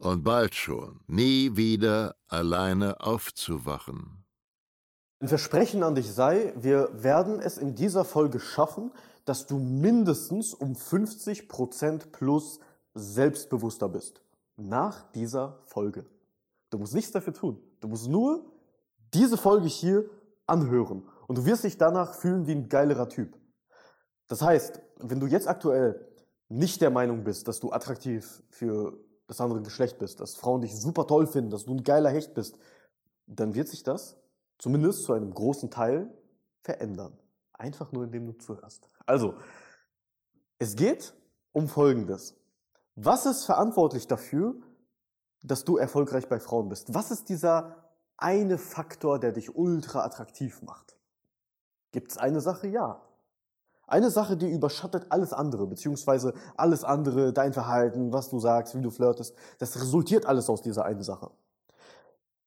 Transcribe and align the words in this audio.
und 0.00 0.24
bald 0.24 0.54
schon 0.54 1.00
nie 1.06 1.56
wieder 1.56 2.16
alleine 2.28 3.00
aufzuwachen. 3.00 4.24
Ein 5.20 5.28
Versprechen 5.28 5.82
an 5.82 5.94
dich 5.94 6.10
sei, 6.10 6.54
wir 6.56 6.90
werden 6.94 7.40
es 7.40 7.58
in 7.58 7.74
dieser 7.74 8.06
Folge 8.06 8.40
schaffen, 8.40 8.90
dass 9.26 9.46
du 9.46 9.58
mindestens 9.58 10.54
um 10.54 10.72
50% 10.72 12.10
plus 12.10 12.58
selbstbewusster 12.94 13.88
bist. 13.90 14.22
Nach 14.56 15.02
dieser 15.12 15.60
Folge. 15.66 16.06
Du 16.70 16.78
musst 16.78 16.94
nichts 16.94 17.12
dafür 17.12 17.34
tun. 17.34 17.60
Du 17.80 17.88
musst 17.88 18.08
nur 18.08 18.44
diese 19.12 19.36
Folge 19.36 19.66
hier 19.66 20.08
anhören. 20.46 21.06
Und 21.26 21.36
du 21.36 21.44
wirst 21.44 21.64
dich 21.64 21.76
danach 21.76 22.14
fühlen 22.14 22.46
wie 22.46 22.52
ein 22.52 22.68
geilerer 22.68 23.08
Typ. 23.08 23.36
Das 24.28 24.40
heißt, 24.40 24.80
wenn 24.98 25.20
du 25.20 25.26
jetzt 25.26 25.48
aktuell 25.48 26.08
nicht 26.48 26.80
der 26.80 26.90
Meinung 26.90 27.24
bist, 27.24 27.46
dass 27.46 27.60
du 27.60 27.72
attraktiv 27.72 28.42
für 28.48 28.98
das 29.30 29.40
andere 29.40 29.62
Geschlecht 29.62 29.98
bist, 29.98 30.18
dass 30.20 30.34
Frauen 30.34 30.60
dich 30.60 30.76
super 30.76 31.06
toll 31.06 31.28
finden, 31.28 31.50
dass 31.50 31.64
du 31.64 31.72
ein 31.72 31.84
geiler 31.84 32.10
Hecht 32.10 32.34
bist, 32.34 32.58
dann 33.26 33.54
wird 33.54 33.68
sich 33.68 33.84
das 33.84 34.16
zumindest 34.58 35.04
zu 35.04 35.12
einem 35.12 35.32
großen 35.32 35.70
Teil 35.70 36.12
verändern. 36.62 37.16
Einfach 37.52 37.92
nur, 37.92 38.04
indem 38.04 38.26
du 38.26 38.32
zuhörst. 38.32 38.90
Also, 39.06 39.34
es 40.58 40.74
geht 40.74 41.14
um 41.52 41.68
Folgendes. 41.68 42.34
Was 42.96 43.24
ist 43.24 43.44
verantwortlich 43.44 44.08
dafür, 44.08 44.56
dass 45.42 45.64
du 45.64 45.76
erfolgreich 45.76 46.28
bei 46.28 46.40
Frauen 46.40 46.68
bist? 46.68 46.92
Was 46.92 47.12
ist 47.12 47.28
dieser 47.28 47.76
eine 48.16 48.58
Faktor, 48.58 49.20
der 49.20 49.30
dich 49.30 49.54
ultra 49.54 50.04
attraktiv 50.04 50.60
macht? 50.62 50.98
Gibt 51.92 52.10
es 52.10 52.18
eine 52.18 52.40
Sache? 52.40 52.66
Ja. 52.66 53.00
Eine 53.90 54.10
Sache, 54.12 54.36
die 54.36 54.48
überschattet 54.48 55.06
alles 55.08 55.32
andere, 55.32 55.66
beziehungsweise 55.66 56.32
alles 56.56 56.84
andere, 56.84 57.32
dein 57.32 57.52
Verhalten, 57.52 58.12
was 58.12 58.30
du 58.30 58.38
sagst, 58.38 58.76
wie 58.76 58.82
du 58.82 58.90
flirtest, 58.90 59.34
das 59.58 59.80
resultiert 59.80 60.26
alles 60.26 60.48
aus 60.48 60.62
dieser 60.62 60.84
einen 60.84 61.02
Sache. 61.02 61.32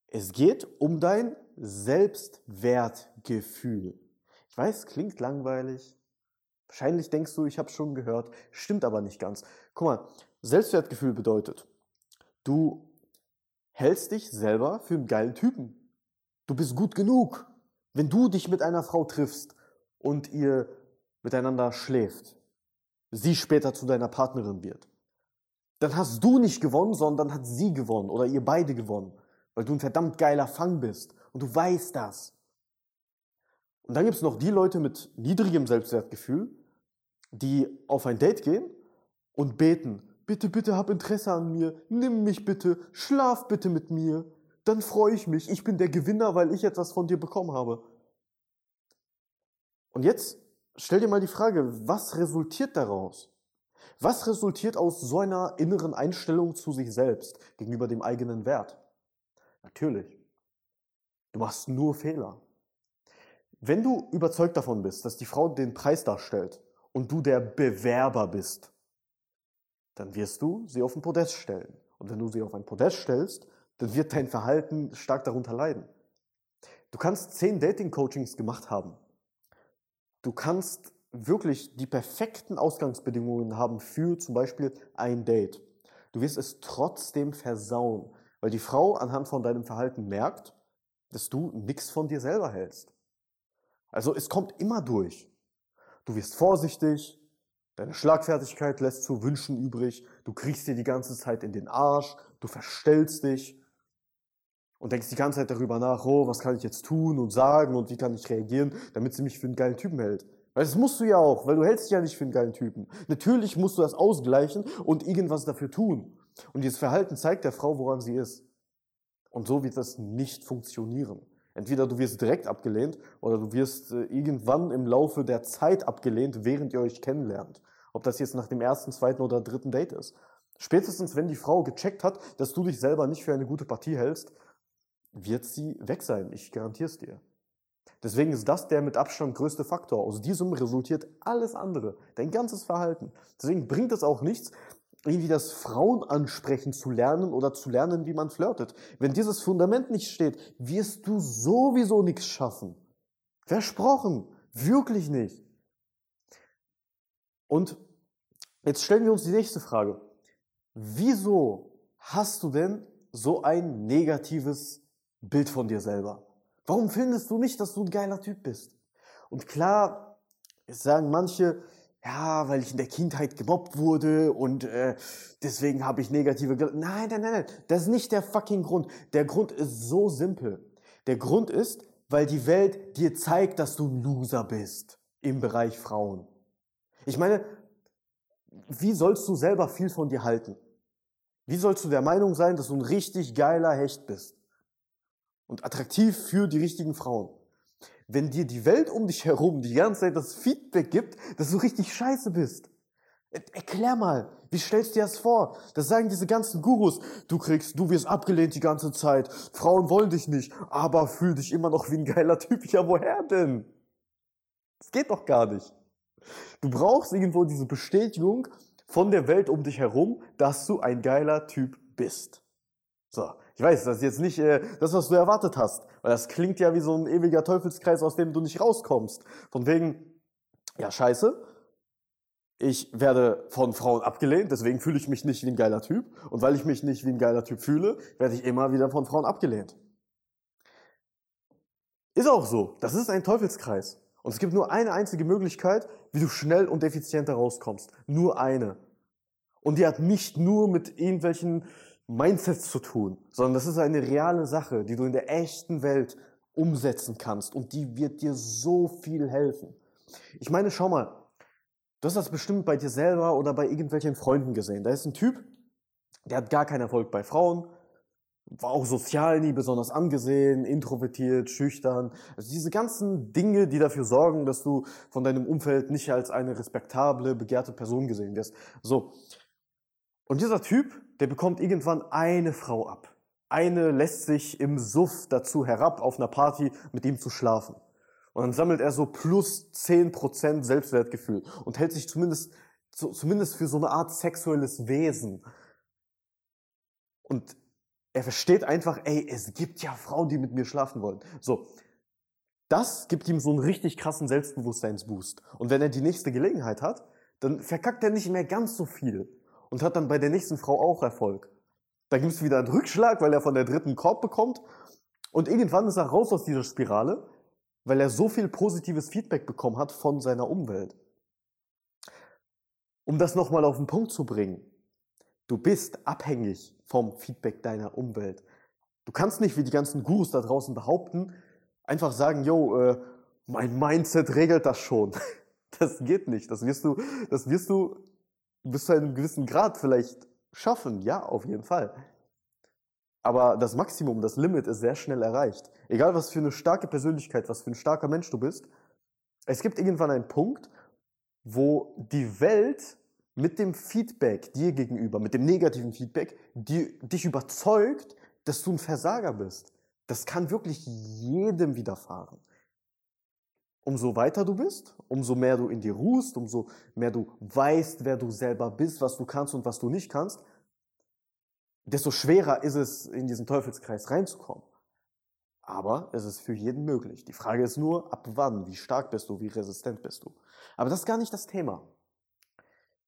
Es 0.07 0.31
geht 0.31 0.65
um 0.79 1.01
dein 1.01 1.35
Selbstwertgefühl. 1.57 3.99
Ich 4.47 4.57
weiß, 4.57 4.85
klingt 4.85 5.19
langweilig. 5.19 5.97
Wahrscheinlich 6.67 7.09
denkst 7.09 7.35
du, 7.35 7.45
ich 7.45 7.59
habe 7.59 7.69
schon 7.69 7.93
gehört, 7.93 8.31
stimmt 8.51 8.85
aber 8.85 9.01
nicht 9.01 9.19
ganz. 9.19 9.43
Guck 9.73 9.85
mal, 9.85 10.07
Selbstwertgefühl 10.41 11.11
bedeutet, 11.11 11.67
du 12.45 12.89
hältst 13.71 14.11
dich 14.11 14.31
selber 14.31 14.79
für 14.79 14.93
einen 14.93 15.07
geilen 15.07 15.35
Typen. 15.35 15.91
Du 16.47 16.55
bist 16.55 16.77
gut 16.77 16.95
genug. 16.95 17.45
Wenn 17.93 18.09
du 18.09 18.29
dich 18.29 18.47
mit 18.47 18.61
einer 18.61 18.81
Frau 18.81 19.03
triffst 19.03 19.57
und 19.99 20.31
ihr 20.31 20.69
miteinander 21.23 21.71
schläft, 21.71 22.35
sie 23.11 23.35
später 23.35 23.73
zu 23.73 23.85
deiner 23.85 24.07
Partnerin 24.07 24.63
wird, 24.63 24.87
dann 25.79 25.95
hast 25.95 26.23
du 26.23 26.39
nicht 26.39 26.61
gewonnen, 26.61 26.93
sondern 26.93 27.33
hat 27.33 27.45
sie 27.45 27.73
gewonnen 27.73 28.09
oder 28.09 28.25
ihr 28.25 28.43
beide 28.43 28.75
gewonnen, 28.75 29.13
weil 29.55 29.65
du 29.65 29.73
ein 29.73 29.79
verdammt 29.79 30.17
geiler 30.17 30.47
Fang 30.47 30.79
bist 30.79 31.13
und 31.31 31.43
du 31.43 31.53
weißt 31.53 31.95
das. 31.95 32.33
Und 33.83 33.95
dann 33.95 34.05
gibt 34.05 34.15
es 34.15 34.21
noch 34.21 34.37
die 34.37 34.49
Leute 34.49 34.79
mit 34.79 35.09
niedrigem 35.17 35.67
Selbstwertgefühl, 35.67 36.49
die 37.31 37.67
auf 37.87 38.05
ein 38.05 38.17
Date 38.17 38.43
gehen 38.43 38.65
und 39.33 39.57
beten, 39.57 40.01
bitte, 40.25 40.49
bitte 40.49 40.77
hab 40.77 40.89
Interesse 40.89 41.33
an 41.33 41.51
mir, 41.51 41.75
nimm 41.89 42.23
mich 42.23 42.45
bitte, 42.45 42.77
schlaf 42.91 43.47
bitte 43.47 43.69
mit 43.69 43.91
mir, 43.91 44.25
dann 44.63 44.81
freue 44.81 45.13
ich 45.13 45.27
mich, 45.27 45.49
ich 45.49 45.63
bin 45.63 45.77
der 45.77 45.89
Gewinner, 45.89 46.35
weil 46.35 46.53
ich 46.53 46.63
etwas 46.63 46.93
von 46.93 47.07
dir 47.07 47.19
bekommen 47.19 47.51
habe. 47.51 47.83
Und 49.91 50.03
jetzt 50.03 50.37
stell 50.75 50.99
dir 50.99 51.07
mal 51.07 51.19
die 51.19 51.27
Frage, 51.27 51.87
was 51.87 52.17
resultiert 52.17 52.75
daraus? 52.75 53.29
Was 53.99 54.27
resultiert 54.27 54.75
aus 54.75 55.01
so 55.01 55.19
einer 55.19 55.55
inneren 55.57 55.93
Einstellung 55.93 56.55
zu 56.55 56.71
sich 56.71 56.91
selbst 56.93 57.39
gegenüber 57.57 57.87
dem 57.87 58.01
eigenen 58.01 58.45
Wert? 58.45 58.77
Natürlich. 59.61 60.19
Du 61.31 61.39
machst 61.39 61.67
nur 61.67 61.95
Fehler. 61.95 62.39
Wenn 63.61 63.81
du 63.81 64.09
überzeugt 64.11 64.57
davon 64.57 64.81
bist, 64.81 65.05
dass 65.05 65.15
die 65.15 65.25
Frau 65.25 65.47
den 65.47 65.73
Preis 65.73 66.03
darstellt 66.03 66.61
und 66.91 67.11
du 67.11 67.21
der 67.21 67.39
Bewerber 67.39 68.27
bist, 68.27 68.71
dann 69.95 70.13
wirst 70.15 70.41
du 70.41 70.65
sie 70.67 70.81
auf 70.81 70.95
ein 70.95 71.01
Podest 71.01 71.33
stellen. 71.33 71.73
Und 71.97 72.09
wenn 72.09 72.19
du 72.19 72.27
sie 72.27 72.41
auf 72.41 72.53
ein 72.53 72.65
Podest 72.65 72.97
stellst, 72.97 73.47
dann 73.77 73.93
wird 73.95 74.13
dein 74.13 74.27
Verhalten 74.27 74.93
stark 74.93 75.23
darunter 75.23 75.53
leiden. 75.53 75.87
Du 76.91 76.97
kannst 76.97 77.33
zehn 77.33 77.59
Dating-Coachings 77.59 78.35
gemacht 78.35 78.69
haben. 78.69 78.97
Du 80.23 80.31
kannst 80.31 80.93
wirklich 81.11 81.75
die 81.75 81.85
perfekten 81.85 82.57
Ausgangsbedingungen 82.57 83.55
haben 83.57 83.79
für 83.79 84.17
zum 84.17 84.33
Beispiel 84.33 84.73
ein 84.95 85.25
Date. 85.25 85.61
Du 86.11 86.21
wirst 86.21 86.37
es 86.37 86.59
trotzdem 86.59 87.33
versauen, 87.33 88.09
weil 88.39 88.49
die 88.49 88.59
Frau 88.59 88.95
anhand 88.95 89.27
von 89.27 89.43
deinem 89.43 89.63
Verhalten 89.63 90.07
merkt, 90.07 90.55
dass 91.11 91.29
du 91.29 91.51
nichts 91.51 91.89
von 91.89 92.07
dir 92.07 92.19
selber 92.19 92.51
hältst. 92.51 92.91
Also 93.91 94.15
es 94.15 94.29
kommt 94.29 94.59
immer 94.59 94.81
durch. 94.81 95.29
Du 96.05 96.15
wirst 96.15 96.35
vorsichtig, 96.35 97.19
deine 97.75 97.93
Schlagfertigkeit 97.93 98.79
lässt 98.79 99.03
zu 99.03 99.23
wünschen 99.23 99.57
übrig, 99.57 100.05
du 100.23 100.33
kriegst 100.33 100.67
dir 100.67 100.75
die 100.75 100.83
ganze 100.83 101.15
Zeit 101.15 101.43
in 101.43 101.51
den 101.51 101.67
Arsch, 101.67 102.15
du 102.39 102.47
verstellst 102.47 103.23
dich 103.23 103.61
und 104.83 104.91
denkst 104.91 105.07
die 105.07 105.15
ganze 105.15 105.39
Zeit 105.39 105.49
darüber 105.49 105.79
nach, 105.79 106.03
oh, 106.03 106.27
was 106.27 106.39
kann 106.39 106.57
ich 106.57 106.61
jetzt 106.61 106.83
tun 106.83 107.17
und 107.17 107.31
sagen 107.31 107.73
und 107.73 107.89
wie 107.89 107.95
kann 107.95 108.13
ich 108.15 108.29
reagieren, 108.29 108.73
damit 108.93 109.13
sie 109.13 109.23
mich 109.23 109.39
für 109.39 109.47
einen 109.47 109.55
geilen 109.55 109.77
Typen 109.77 109.97
hält. 109.97 110.25
Weil 110.53 110.65
das 110.65 110.75
musst 110.75 110.99
du 110.99 111.05
ja 111.05 111.15
auch, 111.15 111.47
weil 111.47 111.55
du 111.55 111.63
hältst 111.63 111.85
dich 111.85 111.91
ja 111.91 112.01
nicht 112.01 112.17
für 112.17 112.25
einen 112.25 112.33
geilen 112.33 112.51
Typen. 112.51 112.89
Natürlich 113.07 113.55
musst 113.55 113.77
du 113.77 113.81
das 113.81 113.93
ausgleichen 113.93 114.65
und 114.83 115.07
irgendwas 115.07 115.45
dafür 115.45 115.71
tun. 115.71 116.17
Und 116.51 116.65
dieses 116.65 116.77
Verhalten 116.77 117.15
zeigt 117.15 117.45
der 117.45 117.53
Frau, 117.53 117.77
woran 117.77 118.01
sie 118.01 118.17
ist. 118.17 118.43
Und 119.29 119.47
so 119.47 119.63
wird 119.63 119.77
das 119.77 119.99
nicht 119.99 120.43
funktionieren. 120.43 121.21
Entweder 121.53 121.87
du 121.87 121.97
wirst 121.97 122.19
direkt 122.19 122.47
abgelehnt 122.47 122.97
oder 123.21 123.37
du 123.37 123.53
wirst 123.53 123.93
äh, 123.93 124.03
irgendwann 124.03 124.69
im 124.71 124.85
Laufe 124.85 125.23
der 125.23 125.43
Zeit 125.43 125.87
abgelehnt, 125.87 126.43
während 126.43 126.73
ihr 126.73 126.81
euch 126.81 127.01
kennenlernt. 127.01 127.61
Ob 127.93 128.03
das 128.03 128.19
jetzt 128.19 128.35
nach 128.35 128.47
dem 128.47 128.59
ersten, 128.59 128.91
zweiten 128.91 129.21
oder 129.21 129.39
dritten 129.39 129.71
Date 129.71 129.93
ist. 129.93 130.13
Spätestens, 130.57 131.15
wenn 131.15 131.29
die 131.29 131.35
Frau 131.35 131.63
gecheckt 131.63 132.03
hat, 132.03 132.19
dass 132.37 132.51
du 132.51 132.65
dich 132.65 132.81
selber 132.81 133.07
nicht 133.07 133.23
für 133.23 133.33
eine 133.33 133.45
gute 133.45 133.63
Partie 133.63 133.95
hältst, 133.95 134.33
wird 135.13 135.45
sie 135.45 135.77
weg 135.79 136.03
sein. 136.03 136.31
Ich 136.33 136.51
garantiere 136.51 136.89
es 136.89 136.97
dir. 136.97 137.21
Deswegen 138.01 138.33
ist 138.33 138.47
das 138.49 138.67
der 138.67 138.81
mit 138.81 138.97
Abstand 138.97 139.35
größte 139.35 139.63
Faktor. 139.63 140.03
Aus 140.03 140.21
diesem 140.21 140.51
resultiert 140.51 141.07
alles 141.21 141.55
andere, 141.55 141.95
dein 142.15 142.31
ganzes 142.31 142.65
Verhalten. 142.65 143.13
Deswegen 143.41 143.67
bringt 143.67 143.93
es 143.93 144.03
auch 144.03 144.21
nichts, 144.21 144.51
irgendwie 145.05 145.29
das 145.29 145.53
Frauen 145.53 146.03
ansprechen 146.03 146.73
zu 146.73 146.89
lernen 146.89 147.33
oder 147.33 147.53
zu 147.53 147.69
lernen, 147.69 148.05
wie 148.05 148.13
man 148.13 148.29
flirtet. 148.29 148.73
Wenn 148.99 149.13
dieses 149.13 149.41
Fundament 149.41 149.89
nicht 149.89 150.11
steht, 150.11 150.37
wirst 150.57 151.07
du 151.07 151.19
sowieso 151.19 152.03
nichts 152.03 152.25
schaffen. 152.25 152.75
Versprochen. 153.45 154.27
Wirklich 154.53 155.09
nicht. 155.09 155.43
Und 157.47 157.77
jetzt 158.63 158.83
stellen 158.83 159.03
wir 159.03 159.11
uns 159.11 159.23
die 159.23 159.31
nächste 159.31 159.59
Frage. 159.59 159.99
Wieso 160.73 161.79
hast 161.97 162.43
du 162.43 162.49
denn 162.49 162.85
so 163.11 163.43
ein 163.43 163.85
negatives 163.85 164.82
Bild 165.29 165.49
von 165.49 165.67
dir 165.67 165.79
selber. 165.79 166.25
Warum 166.65 166.89
findest 166.89 167.29
du 167.29 167.37
nicht, 167.37 167.59
dass 167.59 167.73
du 167.73 167.83
ein 167.83 167.89
geiler 167.89 168.21
Typ 168.21 168.43
bist? 168.43 168.77
Und 169.29 169.47
klar, 169.47 170.19
es 170.65 170.83
sagen 170.83 171.09
manche, 171.09 171.63
ja, 172.03 172.47
weil 172.49 172.61
ich 172.61 172.71
in 172.71 172.77
der 172.77 172.87
Kindheit 172.87 173.37
gemobbt 173.37 173.77
wurde 173.77 174.33
und 174.33 174.65
äh, 174.65 174.95
deswegen 175.41 175.85
habe 175.85 176.01
ich 176.01 176.11
negative. 176.11 176.57
Ge 176.57 176.69
nein, 176.73 177.07
nein, 177.09 177.21
nein, 177.21 177.31
nein, 177.31 177.45
das 177.67 177.83
ist 177.83 177.87
nicht 177.87 178.11
der 178.11 178.21
fucking 178.21 178.63
Grund. 178.63 178.87
Der 179.13 179.25
Grund 179.25 179.51
ist 179.51 179.87
so 179.87 180.09
simpel. 180.09 180.69
Der 181.07 181.17
Grund 181.17 181.49
ist, 181.49 181.83
weil 182.09 182.25
die 182.25 182.45
Welt 182.45 182.97
dir 182.97 183.15
zeigt, 183.15 183.59
dass 183.59 183.75
du 183.75 183.87
ein 183.87 184.03
Loser 184.03 184.43
bist. 184.43 184.99
im 185.21 185.39
Bereich 185.39 185.79
Frauen. 185.79 186.27
Ich 187.05 187.17
meine, 187.17 187.45
wie 188.67 188.91
sollst 188.91 189.27
du 189.27 189.35
selber 189.35 189.69
viel 189.69 189.89
von 189.89 190.09
dir 190.09 190.23
halten? 190.23 190.57
Wie 191.45 191.55
sollst 191.57 191.83
du 191.85 191.89
der 191.89 192.01
Meinung 192.01 192.35
sein, 192.35 192.55
dass 192.55 192.67
du 192.67 192.75
ein 192.75 192.81
richtig 192.81 193.33
geiler 193.33 193.73
Hecht 193.73 194.05
bist? 194.05 194.35
Und 195.53 195.63
attraktiv 195.63 196.17
für 196.17 196.47
die 196.47 196.57
richtigen 196.57 196.95
Frauen? 196.95 197.29
Wenn 198.07 198.31
dir 198.31 198.43
die 198.43 198.65
Welt 198.65 198.89
um 198.89 199.05
dich 199.05 199.23
herum 199.23 199.61
die 199.61 199.75
ganze 199.75 199.99
Zeit 200.01 200.15
das 200.15 200.33
Feedback 200.33 200.89
gibt, 200.89 201.15
dass 201.37 201.51
du 201.51 201.57
richtig 201.57 201.93
scheiße 201.93 202.31
bist. 202.31 202.71
Erklär 203.29 203.95
mal, 203.95 204.31
wie 204.49 204.57
stellst 204.57 204.89
du 204.89 204.93
dir 204.95 205.03
das 205.03 205.19
vor? 205.19 205.55
Das 205.75 205.87
sagen 205.87 206.09
diese 206.09 206.25
ganzen 206.25 206.63
Gurus. 206.63 207.01
Du 207.27 207.37
kriegst, 207.37 207.77
du 207.77 207.87
wirst 207.91 208.07
abgelehnt 208.07 208.55
die 208.55 208.61
ganze 208.61 208.91
Zeit. 208.91 209.31
Frauen 209.53 209.91
wollen 209.91 210.09
dich 210.09 210.27
nicht, 210.27 210.51
aber 210.71 211.05
fühl 211.07 211.35
dich 211.35 211.53
immer 211.53 211.69
noch 211.69 211.91
wie 211.91 211.97
ein 211.97 212.05
geiler 212.05 212.39
Typ. 212.39 212.65
Ja, 212.71 212.87
woher 212.87 213.21
denn? 213.21 213.63
Das 214.79 214.89
geht 214.89 215.11
doch 215.11 215.23
gar 215.23 215.45
nicht. 215.45 215.71
Du 216.61 216.71
brauchst 216.71 217.13
irgendwo 217.13 217.43
diese 217.45 217.67
Bestätigung 217.67 218.47
von 218.87 219.11
der 219.11 219.27
Welt 219.27 219.51
um 219.51 219.61
dich 219.61 219.77
herum, 219.77 220.23
dass 220.35 220.65
du 220.65 220.79
ein 220.79 221.03
geiler 221.03 221.45
Typ 221.45 221.77
bist. 221.95 222.41
So, 223.11 223.29
ich 223.55 223.61
weiß, 223.61 223.83
das 223.83 223.97
ist 223.97 224.03
jetzt 224.03 224.19
nicht 224.19 224.39
äh, 224.39 224.61
das, 224.79 224.93
was 224.93 225.09
du 225.09 225.15
erwartet 225.15 225.57
hast, 225.57 225.85
weil 226.01 226.11
das 226.11 226.27
klingt 226.27 226.59
ja 226.59 226.73
wie 226.73 226.79
so 226.79 226.95
ein 226.95 227.07
ewiger 227.07 227.43
Teufelskreis, 227.43 228.01
aus 228.01 228.15
dem 228.15 228.33
du 228.33 228.41
nicht 228.41 228.59
rauskommst. 228.59 229.23
Von 229.51 229.67
wegen, 229.67 230.19
ja, 230.77 230.89
scheiße, 230.89 231.39
ich 232.57 232.89
werde 232.93 233.45
von 233.49 233.73
Frauen 233.73 234.01
abgelehnt, 234.01 234.51
deswegen 234.51 234.79
fühle 234.79 234.97
ich 234.97 235.07
mich 235.07 235.25
nicht 235.25 235.43
wie 235.43 235.49
ein 235.49 235.55
geiler 235.55 235.81
Typ. 235.81 236.05
Und 236.31 236.41
weil 236.41 236.55
ich 236.55 236.65
mich 236.65 236.81
nicht 236.81 237.05
wie 237.05 237.09
ein 237.09 237.19
geiler 237.19 237.43
Typ 237.43 237.59
fühle, 237.59 237.97
werde 238.17 238.35
ich 238.35 238.43
immer 238.43 238.71
wieder 238.71 238.89
von 238.89 239.05
Frauen 239.05 239.25
abgelehnt. 239.25 239.75
Ist 242.15 242.27
auch 242.27 242.45
so. 242.45 242.77
Das 242.79 242.93
ist 242.93 243.09
ein 243.09 243.23
Teufelskreis. 243.23 243.99
Und 244.23 244.31
es 244.31 244.39
gibt 244.39 244.53
nur 244.53 244.71
eine 244.71 244.93
einzige 244.93 245.25
Möglichkeit, 245.25 245.87
wie 246.11 246.21
du 246.21 246.27
schnell 246.27 246.67
und 246.67 246.83
effizient 246.83 247.29
rauskommst. 247.29 247.91
Nur 248.07 248.39
eine. 248.39 248.77
Und 249.61 249.77
die 249.77 249.85
hat 249.85 249.99
nicht 249.99 250.37
nur 250.37 250.67
mit 250.67 250.99
irgendwelchen 250.99 251.65
Mindsets 252.07 252.69
zu 252.69 252.79
tun, 252.79 253.17
sondern 253.31 253.53
das 253.53 253.65
ist 253.65 253.77
eine 253.77 254.01
reale 254.01 254.45
Sache, 254.45 254.83
die 254.83 254.95
du 254.95 255.05
in 255.05 255.13
der 255.13 255.31
echten 255.31 255.81
Welt 255.81 256.17
umsetzen 256.53 257.17
kannst. 257.17 257.55
Und 257.55 257.73
die 257.73 257.95
wird 257.97 258.21
dir 258.21 258.33
so 258.33 258.87
viel 258.87 259.29
helfen. 259.29 259.73
Ich 260.39 260.49
meine, 260.49 260.69
schau 260.69 260.89
mal, 260.89 261.23
Du 262.03 262.07
hast 262.07 262.17
das 262.17 262.29
bestimmt 262.29 262.65
bei 262.65 262.75
dir 262.75 262.89
selber 262.89 263.33
oder 263.37 263.53
bei 263.53 263.65
irgendwelchen 263.65 264.13
Freunden 264.13 264.53
gesehen. 264.53 264.83
Da 264.83 264.89
ist 264.89 265.05
ein 265.05 265.13
Typ, 265.13 265.41
der 266.25 266.39
hat 266.39 266.49
gar 266.49 266.65
keinen 266.65 266.81
Erfolg 266.81 267.11
bei 267.11 267.23
Frauen, 267.23 267.69
war 268.45 268.71
auch 268.71 268.85
sozial 268.85 269.39
nie 269.39 269.53
besonders 269.53 269.89
angesehen, 269.89 270.65
introvertiert, 270.65 271.49
schüchtern. 271.49 272.11
Also 272.35 272.51
diese 272.51 272.71
ganzen 272.71 273.31
Dinge, 273.31 273.69
die 273.69 273.79
dafür 273.79 274.03
sorgen, 274.03 274.45
dass 274.45 274.63
du 274.63 274.83
von 275.11 275.23
deinem 275.23 275.45
Umfeld 275.45 275.91
nicht 275.91 276.11
als 276.11 276.29
eine 276.29 276.59
respektable, 276.59 277.35
begehrte 277.35 277.71
Person 277.71 278.09
gesehen 278.09 278.35
wirst. 278.35 278.53
So. 278.81 279.13
Und 280.25 280.41
dieser 280.41 280.59
Typ, 280.59 280.91
der 281.23 281.27
bekommt 281.27 281.61
irgendwann 281.61 282.01
eine 282.11 282.51
Frau 282.51 282.85
ab. 282.85 283.15
Eine 283.47 283.91
lässt 283.91 284.25
sich 284.25 284.59
im 284.59 284.77
Suff 284.77 285.27
dazu 285.29 285.65
herab, 285.65 286.01
auf 286.01 286.17
einer 286.17 286.27
Party 286.27 286.69
mit 286.91 287.05
ihm 287.05 287.17
zu 287.17 287.29
schlafen. 287.29 287.75
Und 288.33 288.43
dann 288.43 288.51
sammelt 288.51 288.81
er 288.81 288.91
so 288.91 289.05
plus 289.05 289.71
10% 289.71 290.65
Selbstwertgefühl 290.65 291.43
und 291.63 291.79
hält 291.79 291.93
sich 291.93 292.09
zumindest, 292.09 292.51
so, 292.93 293.13
zumindest 293.13 293.55
für 293.55 293.69
so 293.69 293.77
eine 293.77 293.89
Art 293.89 294.11
sexuelles 294.11 294.85
Wesen. 294.89 295.45
Und 297.21 297.55
er 298.11 298.23
versteht 298.23 298.65
einfach, 298.65 298.99
ey, 299.05 299.25
es 299.29 299.53
gibt 299.53 299.81
ja 299.81 299.93
Frauen, 299.93 300.27
die 300.27 300.37
mit 300.37 300.51
mir 300.51 300.65
schlafen 300.65 301.01
wollen. 301.01 301.21
So. 301.39 301.69
Das 302.67 303.07
gibt 303.07 303.29
ihm 303.29 303.39
so 303.39 303.51
einen 303.51 303.59
richtig 303.59 303.95
krassen 303.95 304.27
Selbstbewusstseinsboost. 304.27 305.41
Und 305.57 305.69
wenn 305.69 305.81
er 305.81 305.87
die 305.87 306.01
nächste 306.01 306.33
Gelegenheit 306.33 306.81
hat, 306.81 307.07
dann 307.39 307.61
verkackt 307.61 308.03
er 308.03 308.09
nicht 308.09 308.29
mehr 308.29 308.43
ganz 308.43 308.75
so 308.75 308.83
viel 308.83 309.29
und 309.73 309.83
hat 309.83 309.95
dann 309.95 310.07
bei 310.07 310.19
der 310.19 310.29
nächsten 310.29 310.57
Frau 310.57 310.79
auch 310.79 311.03
Erfolg. 311.03 311.49
Da 312.09 312.17
gibt 312.17 312.31
es 312.31 312.43
wieder 312.43 312.59
einen 312.59 312.67
Rückschlag, 312.67 313.19
weil 313.21 313.33
er 313.33 313.41
von 313.41 313.55
der 313.55 313.65
dritten 313.65 313.95
Korb 313.95 314.21
bekommt. 314.21 314.61
Und 315.31 315.47
irgendwann 315.47 315.87
ist 315.87 315.97
er 315.97 316.05
raus 316.05 316.31
aus 316.31 316.45
dieser 316.45 316.63
Spirale 316.63 317.27
weil 317.85 317.99
er 317.99 318.09
so 318.09 318.29
viel 318.29 318.47
positives 318.47 319.09
Feedback 319.09 319.45
bekommen 319.45 319.77
hat 319.77 319.91
von 319.91 320.21
seiner 320.21 320.49
Umwelt. 320.49 320.95
Um 323.05 323.17
das 323.17 323.35
nochmal 323.35 323.65
auf 323.65 323.77
den 323.77 323.87
Punkt 323.87 324.11
zu 324.11 324.25
bringen, 324.25 324.61
du 325.47 325.57
bist 325.57 326.07
abhängig 326.07 326.75
vom 326.85 327.17
Feedback 327.17 327.61
deiner 327.61 327.97
Umwelt. 327.97 328.43
Du 329.05 329.11
kannst 329.11 329.41
nicht 329.41 329.57
wie 329.57 329.63
die 329.63 329.71
ganzen 329.71 330.03
Gurus 330.03 330.31
da 330.31 330.39
draußen 330.39 330.73
behaupten, 330.73 331.33
einfach 331.83 332.13
sagen, 332.13 332.45
yo, 332.45 332.79
äh, 332.79 332.97
mein 333.45 333.77
Mindset 333.77 334.35
regelt 334.35 334.65
das 334.65 334.79
schon. 334.79 335.11
Das 335.79 335.97
geht 336.03 336.27
nicht. 336.27 336.51
Das 336.51 336.63
wirst 336.63 336.85
du, 336.85 337.01
das 337.31 337.49
wirst 337.49 337.67
du 337.67 337.97
bis 338.63 338.85
zu 338.85 338.93
einem 338.93 339.15
gewissen 339.15 339.45
Grad 339.45 339.77
vielleicht 339.77 340.27
schaffen. 340.51 341.01
Ja, 341.01 341.21
auf 341.21 341.45
jeden 341.45 341.63
Fall. 341.63 341.93
Aber 343.21 343.57
das 343.57 343.75
Maximum, 343.75 344.21
das 344.21 344.35
Limit 344.35 344.67
ist 344.67 344.79
sehr 344.79 344.95
schnell 344.95 345.21
erreicht. 345.21 345.71
Egal 345.87 346.13
was 346.13 346.29
für 346.29 346.39
eine 346.39 346.51
starke 346.51 346.87
Persönlichkeit, 346.87 347.47
was 347.47 347.61
für 347.61 347.71
ein 347.71 347.75
starker 347.75 348.07
Mensch 348.07 348.29
du 348.29 348.37
bist, 348.37 348.67
es 349.45 349.61
gibt 349.61 349.79
irgendwann 349.79 350.11
einen 350.11 350.27
Punkt, 350.27 350.69
wo 351.43 351.95
die 352.11 352.39
Welt 352.39 352.97
mit 353.35 353.59
dem 353.59 353.73
Feedback 353.73 354.53
dir 354.53 354.71
gegenüber, 354.73 355.19
mit 355.19 355.33
dem 355.33 355.45
negativen 355.45 355.91
Feedback, 355.91 356.37
die, 356.53 356.97
dich 356.99 357.25
überzeugt, 357.25 358.15
dass 358.45 358.61
du 358.61 358.73
ein 358.73 358.77
Versager 358.77 359.33
bist. 359.33 359.73
Das 360.07 360.25
kann 360.25 360.51
wirklich 360.51 360.85
jedem 360.85 361.75
widerfahren. 361.75 362.39
Umso 363.85 364.15
weiter 364.15 364.45
du 364.45 364.55
bist, 364.55 364.95
umso 365.09 365.35
mehr 365.35 365.57
du 365.57 365.67
in 365.67 365.81
dir 365.81 365.93
ruhst, 365.93 366.37
umso 366.37 366.67
mehr 366.95 367.11
du 367.11 367.31
weißt, 367.41 368.05
wer 368.05 368.15
du 368.15 368.31
selber 368.31 368.71
bist, 368.71 369.01
was 369.01 369.17
du 369.17 369.25
kannst 369.25 369.53
und 369.53 369.65
was 369.65 369.79
du 369.79 369.89
nicht 369.89 370.09
kannst, 370.09 370.41
desto 371.85 372.11
schwerer 372.11 372.63
ist 372.63 372.75
es, 372.75 373.05
in 373.05 373.27
diesen 373.27 373.45
Teufelskreis 373.45 374.09
reinzukommen. 374.09 374.63
Aber 375.61 376.09
es 376.13 376.25
ist 376.25 376.39
für 376.39 376.53
jeden 376.53 376.83
möglich. 376.83 377.25
Die 377.25 377.33
Frage 377.33 377.63
ist 377.63 377.77
nur, 377.77 378.11
ab 378.11 378.27
wann, 378.35 378.67
wie 378.67 378.75
stark 378.75 379.11
bist 379.11 379.29
du, 379.29 379.39
wie 379.39 379.47
resistent 379.47 380.01
bist 380.01 380.23
du. 380.23 380.33
Aber 380.75 380.89
das 380.89 380.99
ist 380.99 381.05
gar 381.05 381.17
nicht 381.17 381.33
das 381.33 381.47
Thema. 381.47 381.87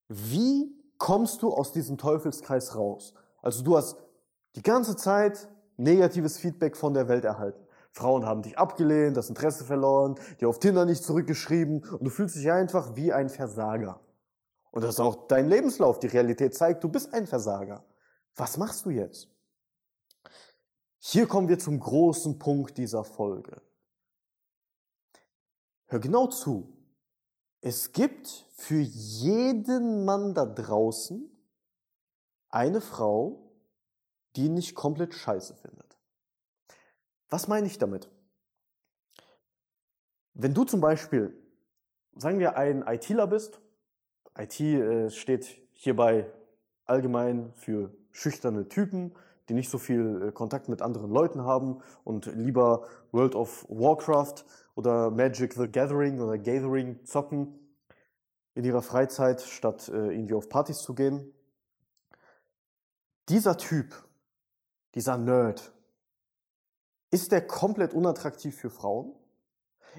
Wie 0.08 0.74
kommst 0.98 1.42
du 1.42 1.54
aus 1.54 1.72
diesem 1.72 1.98
Teufelskreis 1.98 2.76
raus? 2.76 3.14
Also 3.42 3.64
du 3.64 3.76
hast 3.78 3.98
die 4.56 4.62
ganze 4.62 4.96
Zeit 4.96 5.50
negatives 5.78 6.38
Feedback 6.38 6.78
von 6.78 6.94
der 6.94 7.08
Welt 7.08 7.26
erhalten. 7.26 7.65
Frauen 7.96 8.26
haben 8.26 8.42
dich 8.42 8.58
abgelehnt, 8.58 9.16
das 9.16 9.30
Interesse 9.30 9.64
verloren, 9.64 10.16
dir 10.42 10.50
auf 10.50 10.60
Tinder 10.60 10.84
nicht 10.84 11.02
zurückgeschrieben 11.02 11.82
und 11.82 12.04
du 12.04 12.10
fühlst 12.10 12.36
dich 12.36 12.52
einfach 12.52 12.98
wie 12.98 13.14
ein 13.14 13.30
Versager. 13.30 14.02
Und 14.72 14.84
das 14.84 14.96
ist 14.96 15.00
auch 15.00 15.28
dein 15.28 15.48
Lebenslauf. 15.48 16.00
Die 16.00 16.08
Realität 16.08 16.54
zeigt, 16.54 16.84
du 16.84 16.90
bist 16.90 17.14
ein 17.14 17.26
Versager. 17.26 17.86
Was 18.36 18.58
machst 18.58 18.86
du 18.86 18.90
jetzt? 18.90 19.30
Hier 21.00 21.26
kommen 21.26 21.48
wir 21.48 21.58
zum 21.58 21.80
großen 21.80 22.38
Punkt 22.38 22.78
dieser 22.78 23.06
Folge. 23.06 23.62
Hör 25.86 26.00
genau 26.00 26.28
zu. 26.28 26.78
Es 27.62 27.94
gibt 27.94 28.28
für 28.58 28.82
jeden 28.82 30.04
Mann 30.04 30.34
da 30.34 30.46
draußen 30.46 31.32
eine 32.50 32.82
Frau, 32.82 33.54
die 34.36 34.50
nicht 34.50 34.76
komplett 34.76 35.14
scheiße 35.14 35.56
findet. 35.56 35.85
Was 37.36 37.50
meine 37.50 37.68
ich 37.68 37.78
damit? 37.78 38.10
Wenn 40.36 40.54
du 40.54 40.64
zum 40.64 40.80
Beispiel, 40.80 41.36
sagen 42.16 42.40
wir, 42.40 42.56
ein 42.56 42.82
ITler 42.88 43.28
bist, 43.28 43.60
IT 44.38 44.58
äh, 44.62 45.10
steht 45.10 45.44
hierbei 45.74 46.32
allgemein 46.86 47.52
für 47.56 47.94
schüchterne 48.14 48.70
Typen, 48.70 49.14
die 49.50 49.54
nicht 49.54 49.70
so 49.70 49.78
viel 49.78 50.30
äh, 50.30 50.32
Kontakt 50.32 50.70
mit 50.70 50.82
anderen 50.82 51.12
Leuten 51.12 51.42
haben 51.42 51.82
und 52.06 52.28
lieber 52.28 52.88
World 53.12 53.36
of 53.36 53.66
Warcraft 53.68 54.46
oder 54.76 55.12
Magic 55.12 55.56
the 55.56 55.68
Gathering 55.68 56.22
oder 56.22 56.38
Gathering 56.38 57.04
zocken 57.04 57.60
in 58.54 58.64
ihrer 58.64 58.82
Freizeit, 58.82 59.42
statt 59.42 59.90
äh, 59.90 60.14
irgendwie 60.14 60.36
auf 60.36 60.48
Partys 60.48 60.78
zu 60.78 60.96
gehen. 60.96 61.34
Dieser 63.28 63.58
Typ, 63.58 63.94
dieser 64.94 65.18
Nerd, 65.18 65.75
ist 67.16 67.32
der 67.32 67.48
komplett 67.48 67.94
unattraktiv 67.94 68.56
für 68.56 68.70
Frauen? 68.70 69.14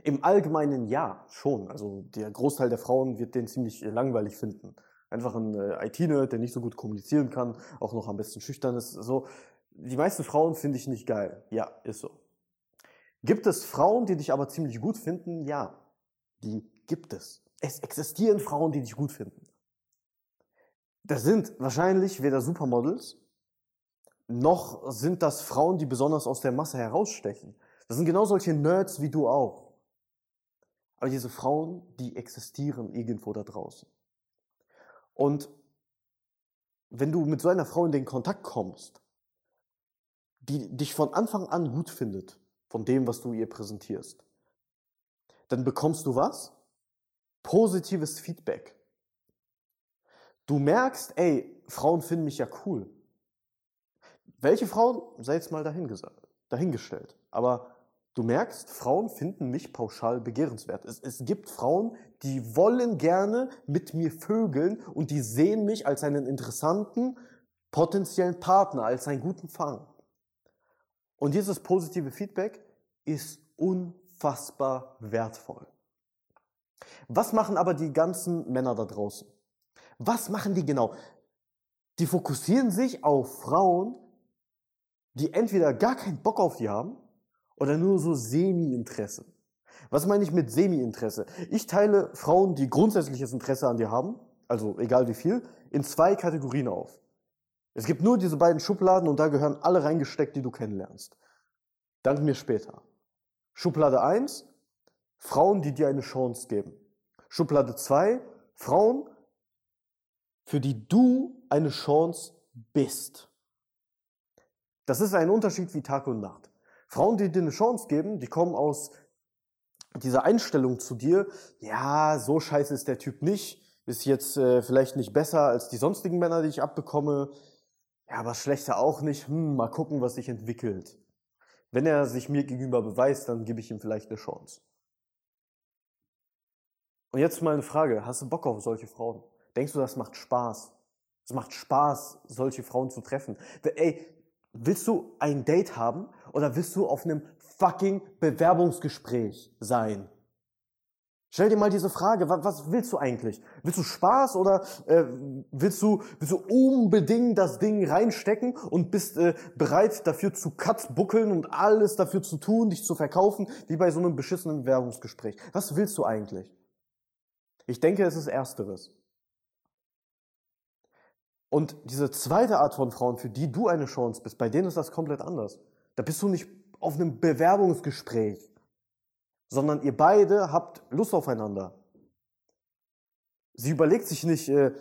Im 0.04 0.22
Allgemeinen 0.22 0.86
ja, 0.86 1.24
schon. 1.28 1.70
Also 1.70 2.02
der 2.14 2.30
Großteil 2.30 2.68
der 2.68 2.78
Frauen 2.78 3.18
wird 3.18 3.34
den 3.34 3.46
ziemlich 3.46 3.82
äh, 3.82 3.88
langweilig 3.88 4.36
finden 4.36 4.76
einfach 5.10 5.34
ein 5.34 5.54
äh, 5.54 5.86
IT-Nerd, 5.86 6.32
der 6.32 6.38
nicht 6.38 6.52
so 6.52 6.60
gut 6.60 6.76
kommunizieren 6.76 7.30
kann, 7.30 7.56
auch 7.80 7.92
noch 7.92 8.08
am 8.08 8.16
besten 8.16 8.40
schüchtern 8.40 8.76
ist. 8.76 8.92
So, 8.92 9.26
die 9.70 9.96
meisten 9.96 10.24
Frauen 10.24 10.54
finde 10.54 10.78
ich 10.78 10.86
nicht 10.86 11.06
geil. 11.06 11.44
Ja, 11.50 11.70
ist 11.84 12.00
so. 12.00 12.20
Gibt 13.22 13.46
es 13.46 13.64
Frauen, 13.64 14.06
die 14.06 14.16
dich 14.16 14.32
aber 14.32 14.48
ziemlich 14.48 14.80
gut 14.80 14.96
finden? 14.96 15.44
Ja, 15.44 15.78
die 16.42 16.70
gibt 16.86 17.12
es. 17.12 17.42
Es 17.60 17.80
existieren 17.80 18.38
Frauen, 18.38 18.72
die 18.72 18.80
dich 18.80 18.94
gut 18.94 19.12
finden. 19.12 19.48
Das 21.02 21.22
sind 21.22 21.54
wahrscheinlich 21.58 22.22
weder 22.22 22.40
Supermodels, 22.40 23.16
noch 24.28 24.90
sind 24.90 25.22
das 25.22 25.42
Frauen, 25.42 25.78
die 25.78 25.86
besonders 25.86 26.26
aus 26.26 26.40
der 26.40 26.52
Masse 26.52 26.78
herausstechen. 26.78 27.54
Das 27.88 27.96
sind 27.96 28.06
genau 28.06 28.24
solche 28.24 28.52
Nerds 28.52 29.00
wie 29.00 29.10
du 29.10 29.28
auch. 29.28 29.72
Aber 30.98 31.10
diese 31.10 31.28
Frauen, 31.28 31.82
die 31.98 32.16
existieren 32.16 32.92
irgendwo 32.92 33.32
da 33.32 33.44
draußen. 33.44 33.88
Und 35.14 35.48
wenn 36.90 37.12
du 37.12 37.24
mit 37.24 37.40
so 37.40 37.48
einer 37.48 37.66
Frau 37.66 37.84
in 37.84 37.92
den 37.92 38.04
Kontakt 38.04 38.42
kommst, 38.42 39.00
die 40.40 40.74
dich 40.76 40.94
von 40.94 41.12
Anfang 41.12 41.46
an 41.48 41.72
gut 41.72 41.90
findet, 41.90 42.38
von 42.68 42.84
dem, 42.84 43.06
was 43.06 43.20
du 43.20 43.32
ihr 43.32 43.48
präsentierst, 43.48 44.24
dann 45.48 45.64
bekommst 45.64 46.06
du 46.06 46.14
was? 46.14 46.52
Positives 47.42 48.18
Feedback. 48.18 48.74
Du 50.46 50.58
merkst, 50.58 51.12
ey, 51.16 51.62
Frauen 51.68 52.02
finden 52.02 52.24
mich 52.24 52.38
ja 52.38 52.48
cool. 52.64 52.88
Welche 54.40 54.66
Frauen, 54.66 55.02
sei 55.18 55.34
jetzt 55.34 55.50
mal 55.50 55.64
dahingestellt. 55.64 57.16
Aber 57.30 57.70
du 58.14 58.22
merkst, 58.22 58.70
Frauen 58.70 59.08
finden 59.08 59.50
mich 59.50 59.72
pauschal 59.72 60.20
begehrenswert. 60.20 60.84
Es, 60.84 61.00
es 61.00 61.24
gibt 61.24 61.48
Frauen, 61.48 61.96
die 62.22 62.56
wollen 62.56 62.98
gerne 62.98 63.50
mit 63.66 63.94
mir 63.94 64.10
vögeln 64.10 64.82
und 64.94 65.10
die 65.10 65.20
sehen 65.20 65.64
mich 65.64 65.86
als 65.86 66.04
einen 66.04 66.26
interessanten, 66.26 67.18
potenziellen 67.70 68.40
Partner, 68.40 68.84
als 68.84 69.08
einen 69.08 69.20
guten 69.20 69.48
Fang. 69.48 69.86
Und 71.18 71.34
dieses 71.34 71.60
positive 71.60 72.10
Feedback 72.10 72.62
ist 73.04 73.40
unfassbar 73.56 74.96
wertvoll. 75.00 75.66
Was 77.08 77.32
machen 77.32 77.56
aber 77.56 77.74
die 77.74 77.92
ganzen 77.92 78.50
Männer 78.50 78.74
da 78.74 78.84
draußen? 78.84 79.26
Was 79.98 80.28
machen 80.28 80.54
die 80.54 80.64
genau? 80.64 80.94
Die 81.98 82.06
fokussieren 82.06 82.70
sich 82.70 83.02
auf 83.02 83.40
Frauen, 83.40 83.94
die 85.16 85.32
entweder 85.32 85.72
gar 85.72 85.96
keinen 85.96 86.22
Bock 86.22 86.38
auf 86.38 86.56
die 86.56 86.68
haben 86.68 86.96
oder 87.56 87.78
nur 87.78 87.98
so 87.98 88.14
Semi-Interesse. 88.14 89.24
Was 89.88 90.06
meine 90.06 90.22
ich 90.22 90.30
mit 90.30 90.50
Semi-Interesse? 90.50 91.24
Ich 91.50 91.66
teile 91.66 92.10
Frauen, 92.14 92.54
die 92.54 92.68
grundsätzliches 92.68 93.32
Interesse 93.32 93.66
an 93.66 93.78
dir 93.78 93.90
haben, 93.90 94.20
also 94.46 94.78
egal 94.78 95.08
wie 95.08 95.14
viel, 95.14 95.42
in 95.70 95.82
zwei 95.82 96.16
Kategorien 96.16 96.68
auf. 96.68 97.00
Es 97.72 97.86
gibt 97.86 98.02
nur 98.02 98.18
diese 98.18 98.36
beiden 98.36 98.60
Schubladen 98.60 99.08
und 99.08 99.18
da 99.18 99.28
gehören 99.28 99.56
alle 99.62 99.82
reingesteckt, 99.82 100.36
die 100.36 100.42
du 100.42 100.50
kennenlernst. 100.50 101.16
Dank 102.02 102.20
mir 102.22 102.34
später. 102.34 102.82
Schublade 103.54 104.02
1, 104.02 104.46
Frauen, 105.16 105.62
die 105.62 105.72
dir 105.72 105.88
eine 105.88 106.02
Chance 106.02 106.46
geben. 106.48 106.72
Schublade 107.28 107.74
2, 107.74 108.20
Frauen, 108.54 109.08
für 110.44 110.60
die 110.60 110.86
du 110.86 111.42
eine 111.48 111.70
Chance 111.70 112.34
bist. 112.74 113.30
Das 114.86 115.00
ist 115.00 115.14
ein 115.14 115.30
Unterschied 115.30 115.74
wie 115.74 115.82
Tag 115.82 116.06
und 116.06 116.20
Nacht. 116.20 116.50
Frauen, 116.86 117.16
die 117.16 117.30
dir 117.30 117.42
eine 117.42 117.50
Chance 117.50 117.88
geben, 117.88 118.20
die 118.20 118.28
kommen 118.28 118.54
aus 118.54 118.92
dieser 119.96 120.24
Einstellung 120.24 120.78
zu 120.78 120.94
dir, 120.94 121.26
ja, 121.58 122.18
so 122.18 122.38
scheiße 122.38 122.72
ist 122.72 122.86
der 122.86 122.98
Typ 122.98 123.22
nicht, 123.22 123.62
ist 123.86 124.04
jetzt 124.04 124.36
äh, 124.36 124.62
vielleicht 124.62 124.96
nicht 124.96 125.12
besser 125.12 125.40
als 125.40 125.68
die 125.68 125.76
sonstigen 125.76 126.18
Männer, 126.18 126.42
die 126.42 126.48
ich 126.48 126.62
abbekomme, 126.62 127.30
ja, 128.08 128.16
aber 128.16 128.34
schlechter 128.34 128.78
auch 128.78 129.00
nicht, 129.00 129.26
hm, 129.26 129.56
mal 129.56 129.68
gucken, 129.68 130.00
was 130.00 130.14
sich 130.14 130.28
entwickelt. 130.28 130.98
Wenn 131.72 131.86
er 131.86 132.06
sich 132.06 132.28
mir 132.28 132.44
gegenüber 132.44 132.82
beweist, 132.82 133.28
dann 133.28 133.44
gebe 133.44 133.58
ich 133.58 133.70
ihm 133.70 133.80
vielleicht 133.80 134.08
eine 134.10 134.18
Chance. 134.18 134.60
Und 137.10 137.20
jetzt 137.20 137.42
mal 137.42 137.54
eine 137.54 137.62
Frage, 137.62 138.06
hast 138.06 138.22
du 138.22 138.28
Bock 138.28 138.46
auf 138.46 138.62
solche 138.62 138.86
Frauen? 138.86 139.24
Denkst 139.56 139.72
du, 139.72 139.80
das 139.80 139.96
macht 139.96 140.14
Spaß? 140.14 140.72
Es 141.24 141.32
macht 141.32 141.52
Spaß, 141.52 142.20
solche 142.28 142.62
Frauen 142.62 142.90
zu 142.90 143.00
treffen. 143.00 143.36
Ey, 143.62 144.06
Willst 144.60 144.86
du 144.86 145.12
ein 145.18 145.44
Date 145.44 145.76
haben 145.76 146.08
oder 146.32 146.56
willst 146.56 146.74
du 146.76 146.86
auf 146.86 147.04
einem 147.04 147.22
fucking 147.58 148.02
Bewerbungsgespräch 148.20 149.54
sein? 149.60 150.08
Stell 151.36 151.50
dir 151.50 151.58
mal 151.58 151.68
diese 151.68 151.90
Frage, 151.90 152.30
was, 152.30 152.70
willst 152.70 152.92
du 152.94 152.98
eigentlich? 152.98 153.42
Willst 153.62 153.78
du 153.78 153.82
Spaß 153.82 154.36
oder 154.36 154.64
äh, 154.86 155.04
willst, 155.50 155.82
du, 155.82 156.02
willst 156.18 156.32
du 156.32 156.42
unbedingt 156.48 157.36
das 157.36 157.58
Ding 157.58 157.86
reinstecken 157.86 158.56
und 158.56 158.90
bist 158.90 159.18
äh, 159.18 159.34
bereit 159.54 160.06
dafür 160.06 160.32
zu 160.32 160.52
buckeln 160.94 161.32
und 161.32 161.52
alles 161.52 161.96
dafür 161.96 162.22
zu 162.22 162.38
tun, 162.38 162.70
dich 162.70 162.84
zu 162.84 162.94
verkaufen, 162.94 163.48
wie 163.66 163.76
bei 163.76 163.90
so 163.90 163.98
einem 164.00 164.16
beschissenen 164.16 164.62
Bewerbungsgespräch? 164.62 165.36
Was 165.52 165.76
willst 165.76 165.98
du 165.98 166.04
eigentlich? 166.04 166.50
Ich 167.66 167.80
denke, 167.80 168.04
es 168.04 168.16
ist 168.16 168.28
Ersteres. 168.28 168.92
Und 171.56 171.74
diese 171.84 172.10
zweite 172.10 172.58
Art 172.58 172.74
von 172.74 172.90
Frauen, 172.90 173.16
für 173.16 173.30
die 173.30 173.50
du 173.50 173.66
eine 173.66 173.86
Chance 173.86 174.20
bist, 174.22 174.36
bei 174.36 174.50
denen 174.50 174.68
ist 174.68 174.76
das 174.76 174.92
komplett 174.92 175.22
anders. 175.22 175.58
Da 175.94 176.02
bist 176.02 176.20
du 176.20 176.28
nicht 176.28 176.46
auf 176.80 176.96
einem 176.96 177.18
Bewerbungsgespräch, 177.18 178.46
sondern 179.48 179.80
ihr 179.80 179.96
beide 179.96 180.52
habt 180.52 180.82
Lust 180.90 181.14
aufeinander. 181.14 181.72
Sie 183.54 183.70
überlegt 183.70 184.06
sich 184.06 184.24
nicht, 184.24 184.50
äh, 184.50 184.72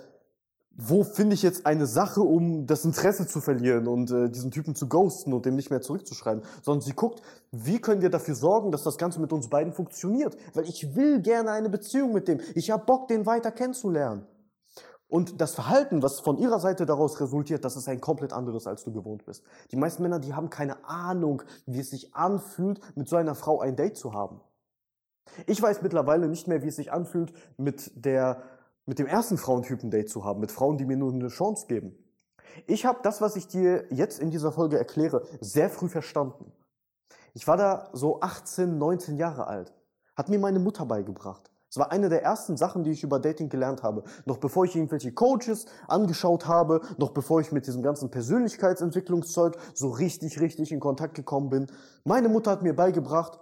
wo 0.72 1.06
finde 1.06 1.36
ich 1.36 1.44
jetzt 1.44 1.66
eine 1.66 1.86
Sache, 1.86 2.20
um 2.20 2.68
das 2.68 2.84
Interesse 2.84 3.26
zu 3.26 3.40
verlieren 3.40 3.88
und 3.88 4.12
äh, 4.12 4.30
diesen 4.30 4.52
Typen 4.52 4.76
zu 4.76 4.90
ghosten 4.90 5.32
und 5.32 5.46
dem 5.46 5.56
nicht 5.56 5.70
mehr 5.70 5.80
zurückzuschreiben, 5.80 6.44
sondern 6.62 6.82
sie 6.82 6.92
guckt, 6.92 7.22
wie 7.54 7.80
können 7.80 8.02
wir 8.02 8.10
dafür 8.10 8.36
sorgen, 8.36 8.74
dass 8.74 8.84
das 8.84 8.98
Ganze 8.98 9.22
mit 9.22 9.32
uns 9.32 9.50
beiden 9.50 9.72
funktioniert, 9.72 10.36
weil 10.54 10.66
ich 10.66 10.94
will 10.94 11.22
gerne 11.22 11.52
eine 11.52 11.70
Beziehung 11.70 12.12
mit 12.12 12.28
dem, 12.28 12.42
ich 12.54 12.70
habe 12.70 12.84
Bock, 12.84 13.08
den 13.08 13.26
weiter 13.26 13.52
kennenzulernen. 13.52 14.28
Und 15.08 15.40
das 15.40 15.54
Verhalten, 15.54 16.02
was 16.02 16.20
von 16.20 16.38
ihrer 16.38 16.60
Seite 16.60 16.86
daraus 16.86 17.20
resultiert, 17.22 17.64
das 17.64 17.76
ist 17.76 17.88
ein 17.88 18.02
komplett 18.02 18.34
anderes, 18.34 18.66
als 18.66 18.84
du 18.84 18.92
gewohnt 18.92 19.26
bist. 19.26 19.44
Die 19.72 19.76
meisten 19.76 20.02
Männer, 20.02 20.20
die 20.20 20.34
haben 20.34 20.50
keine 20.50 20.84
Ahnung, 20.86 21.44
wie 21.68 21.80
es 21.80 21.92
sich 21.92 22.16
anfühlt, 22.16 22.80
mit 22.96 23.08
so 23.08 23.16
einer 23.16 23.36
Frau 23.36 23.60
ein 23.60 23.76
Date 23.76 23.98
zu 23.98 24.14
haben. 24.14 24.42
Ich 25.46 25.62
weiß 25.62 25.82
mittlerweile 25.82 26.28
nicht 26.28 26.48
mehr, 26.48 26.64
wie 26.64 26.68
es 26.68 26.76
sich 26.76 26.92
anfühlt, 26.92 27.34
mit 27.58 27.92
der, 27.96 28.44
mit 28.86 29.00
dem 29.00 29.08
ersten 29.08 29.38
Frauentypen 29.38 29.92
Date 29.92 30.10
zu 30.10 30.24
haben, 30.24 30.40
mit 30.40 30.52
Frauen, 30.52 30.78
die 30.78 30.86
mir 30.86 30.98
nur 30.98 31.14
eine 31.14 31.28
Chance 31.28 31.68
geben. 31.68 31.96
Ich 32.68 32.86
habe 32.86 33.00
das, 33.04 33.22
was 33.22 33.36
ich 33.36 33.48
dir 33.48 33.86
jetzt 33.92 34.20
in 34.20 34.32
dieser 34.32 34.52
Folge 34.52 34.78
erkläre, 34.78 35.24
sehr 35.42 35.70
früh 35.70 35.90
verstanden. 35.90 36.52
Ich 37.34 37.48
war 37.48 37.58
da 37.58 37.90
so 37.94 38.22
18, 38.22 38.78
19 38.78 39.18
Jahre 39.18 39.48
alt. 39.48 39.74
Hat 40.16 40.30
mir 40.30 40.40
meine 40.40 40.60
Mutter 40.60 40.86
beigebracht. 40.86 41.52
Das 41.76 41.82
war 41.82 41.92
eine 41.92 42.08
der 42.08 42.24
ersten 42.24 42.56
Sachen, 42.56 42.86
die 42.86 42.92
ich 42.92 43.04
über 43.04 43.20
Dating 43.20 43.50
gelernt 43.50 43.84
habe. 43.84 44.06
Noch 44.24 44.38
bevor 44.38 44.64
ich 44.64 44.78
irgendwelche 44.78 45.12
Coaches 45.12 45.66
angeschaut 45.90 46.48
habe, 46.48 46.80
noch 46.98 47.10
bevor 47.10 47.42
ich 47.42 47.52
mit 47.52 47.68
diesem 47.68 47.84
ganzen 47.84 48.10
Persönlichkeitsentwicklungszeug 48.10 49.58
so 49.74 49.90
richtig, 49.90 50.40
richtig 50.40 50.72
in 50.72 50.80
Kontakt 50.80 51.16
gekommen 51.16 51.50
bin. 51.50 51.68
Meine 52.06 52.30
Mutter 52.30 52.52
hat 52.52 52.62
mir 52.62 52.74
beigebracht, 52.74 53.42